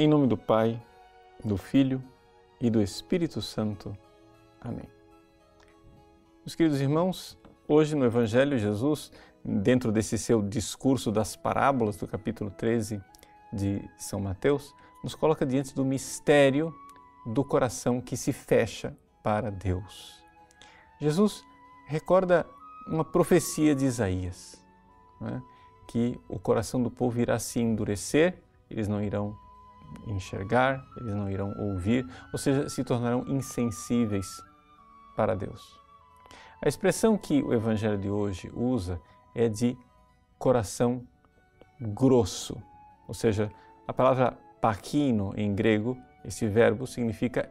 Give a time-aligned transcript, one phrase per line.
[0.00, 0.82] Em nome do Pai,
[1.44, 2.02] do Filho
[2.58, 3.94] e do Espírito Santo.
[4.58, 4.88] Amém.
[6.38, 7.36] Meus queridos irmãos,
[7.68, 9.12] hoje no Evangelho, Jesus,
[9.44, 12.98] dentro desse seu discurso das parábolas do capítulo 13
[13.52, 16.74] de São Mateus, nos coloca diante do mistério
[17.26, 20.24] do coração que se fecha para Deus.
[20.98, 21.44] Jesus
[21.86, 22.46] recorda
[22.86, 24.64] uma profecia de Isaías,
[25.20, 25.42] é?
[25.86, 29.36] que o coração do povo irá se endurecer, eles não irão
[30.06, 34.42] enxergar, eles não irão ouvir, ou seja, se tornarão insensíveis
[35.16, 35.78] para Deus.
[36.62, 39.00] A expressão que o Evangelho de hoje usa
[39.34, 39.76] é de
[40.38, 41.02] coração
[41.80, 42.60] grosso,
[43.08, 43.50] ou seja,
[43.88, 47.50] a palavra paquino em grego, esse verbo significa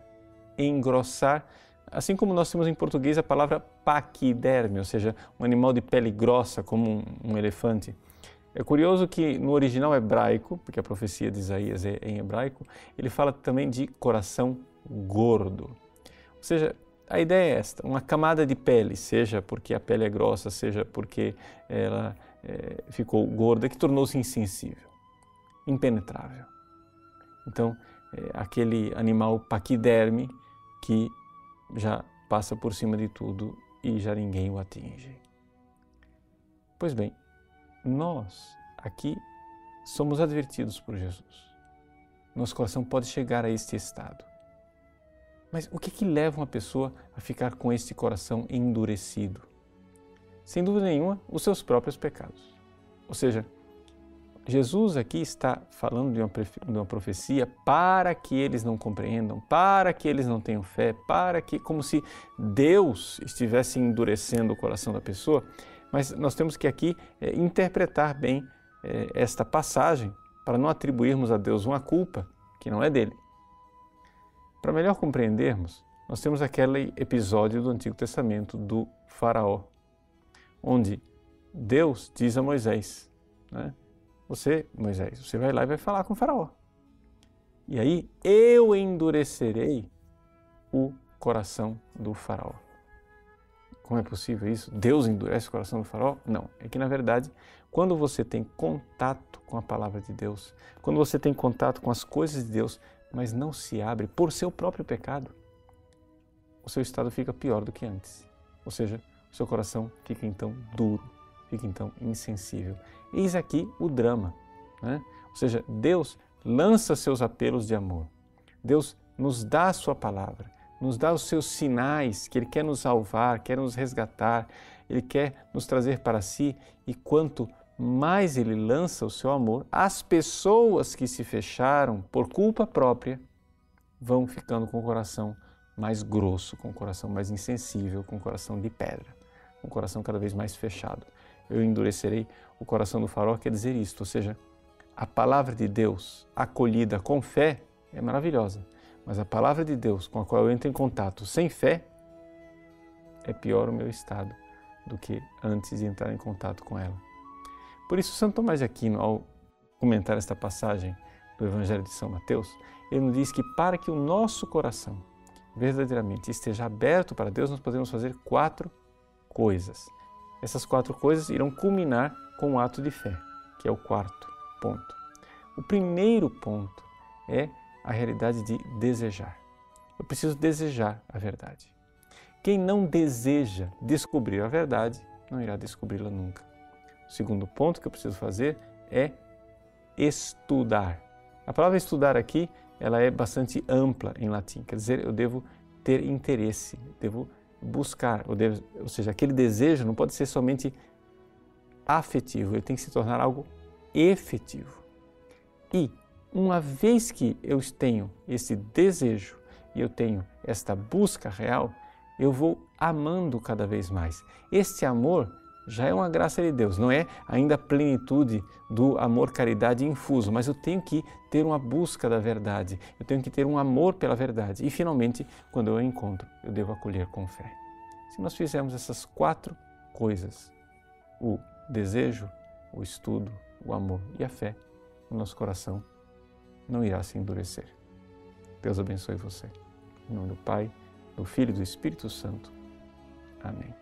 [0.57, 1.45] engrossar,
[1.91, 6.11] assim como nós temos em português a palavra paquiderme, ou seja, um animal de pele
[6.11, 7.95] grossa como um, um elefante.
[8.59, 13.09] É curioso que no original hebraico, porque a profecia de Isaías é em hebraico, ele
[13.09, 15.63] fala também de coração gordo.
[16.35, 16.75] Ou seja,
[17.09, 20.83] a ideia é esta: uma camada de pele, seja porque a pele é grossa, seja
[20.83, 21.33] porque
[21.69, 24.89] ela é, ficou gorda, que tornou-se insensível,
[25.65, 26.43] impenetrável.
[27.47, 27.77] Então,
[28.13, 30.29] é, aquele animal paquiderme
[30.83, 31.07] que
[31.77, 35.15] já passa por cima de tudo e já ninguém o atinge.
[36.77, 37.13] Pois bem,
[37.83, 39.17] nós aqui
[39.85, 41.49] somos advertidos por Jesus.
[42.35, 44.23] Nosso coração pode chegar a este estado.
[45.51, 49.41] Mas o que, que leva uma pessoa a ficar com este coração endurecido?
[50.45, 52.55] Sem dúvida nenhuma, os seus próprios pecados.
[53.07, 53.45] Ou seja,
[54.47, 59.93] Jesus aqui está falando de uma, de uma profecia para que eles não compreendam, para
[59.93, 62.03] que eles não tenham fé, para que, como se
[62.37, 65.43] Deus estivesse endurecendo o coração da pessoa,
[65.91, 68.47] mas nós temos que aqui é, interpretar bem
[68.83, 70.13] é, esta passagem
[70.45, 72.27] para não atribuirmos a Deus uma culpa
[72.59, 73.15] que não é dele.
[74.61, 79.63] Para melhor compreendermos, nós temos aquele episódio do Antigo Testamento do Faraó,
[80.61, 81.01] onde
[81.53, 83.09] Deus diz a Moisés:
[83.51, 83.73] né,
[84.27, 86.49] Você, Moisés, você vai lá e vai falar com o Faraó.
[87.67, 89.89] E aí eu endurecerei
[90.73, 92.68] o coração do Faraó.
[93.89, 94.69] Como é possível isso?
[94.69, 96.15] Deus endurece o coração do faraó?
[96.23, 96.47] Não.
[96.59, 97.31] É que, na verdade,
[97.71, 102.03] quando você tem contato com a palavra de Deus, quando você tem contato com as
[102.03, 102.79] coisas de Deus,
[103.11, 105.31] mas não se abre por seu próprio pecado,
[106.63, 108.23] o seu estado fica pior do que antes.
[108.63, 109.01] Ou seja,
[109.31, 111.01] o seu coração fica então duro,
[111.49, 112.77] fica então insensível.
[113.11, 114.35] Eis aqui o drama.
[114.83, 115.03] Né?
[115.31, 118.05] Ou seja, Deus lança seus apelos de amor.
[118.63, 122.81] Deus nos dá a sua palavra nos dá os seus sinais que Ele quer nos
[122.81, 124.47] salvar, quer nos resgatar,
[124.89, 126.55] Ele quer nos trazer para si
[126.87, 132.65] e quanto mais Ele lança o seu amor, as pessoas que se fecharam por culpa
[132.65, 133.19] própria
[133.99, 135.35] vão ficando com o coração
[135.77, 139.15] mais grosso, com o coração mais insensível, com o coração de pedra,
[139.61, 141.05] com o coração cada vez mais fechado.
[141.49, 142.27] Eu endurecerei
[142.59, 144.37] o coração do farol, quer dizer isto, ou seja,
[144.95, 147.61] a palavra de Deus acolhida com fé
[147.93, 148.61] é maravilhosa
[149.09, 151.83] mas a palavra de Deus com a qual eu entro em contato sem fé,
[153.23, 154.31] é pior o meu estado
[154.85, 156.93] do que antes de entrar em contato com ela.
[157.89, 159.23] Por isso, Santo Tomás de Aquino, ao
[159.79, 160.95] comentar esta passagem
[161.39, 162.55] do Evangelho de São Mateus,
[162.91, 165.03] ele nos diz que para que o nosso coração
[165.55, 168.69] verdadeiramente esteja aberto para Deus, nós podemos fazer quatro
[169.27, 169.89] coisas.
[170.39, 173.17] Essas quatro coisas irão culminar com o ato de fé,
[173.57, 174.27] que é o quarto
[174.61, 174.95] ponto.
[175.57, 176.83] O primeiro ponto
[177.27, 177.49] é
[177.83, 179.37] a realidade de desejar.
[179.97, 181.71] Eu preciso desejar a verdade.
[182.41, 186.43] Quem não deseja descobrir a verdade, não irá descobri-la nunca.
[187.07, 188.57] O segundo ponto que eu preciso fazer
[188.89, 189.11] é
[189.97, 191.01] estudar.
[191.45, 195.43] A palavra estudar aqui, ela é bastante ampla em latim, quer dizer, eu devo
[195.83, 197.29] ter interesse, devo
[197.61, 200.73] buscar, ou, devo, ou seja, aquele desejo não pode ser somente
[201.85, 203.45] afetivo, ele tem que se tornar algo
[203.93, 204.81] efetivo.
[205.73, 205.91] E
[206.33, 209.37] uma vez que eu tenho esse desejo
[209.75, 211.71] e eu tenho esta busca real,
[212.19, 214.23] eu vou amando cada vez mais.
[214.51, 215.31] Este amor
[215.67, 220.31] já é uma graça de Deus, não é ainda a plenitude do amor caridade infuso,
[220.31, 223.93] mas eu tenho que ter uma busca da verdade, eu tenho que ter um amor
[223.93, 227.51] pela verdade e finalmente, quando eu a encontro, eu devo acolher com fé.
[228.09, 229.55] Se nós fizermos essas quatro
[229.93, 230.51] coisas,
[231.21, 231.37] o
[231.69, 232.29] desejo,
[232.73, 233.31] o estudo,
[233.63, 234.55] o amor e a fé,
[235.09, 235.83] o nosso coração
[236.69, 237.65] não irá se endurecer.
[238.61, 239.49] Deus abençoe você.
[240.09, 240.71] Em nome do Pai,
[241.15, 242.51] do Filho e do Espírito Santo.
[243.43, 243.73] Amém.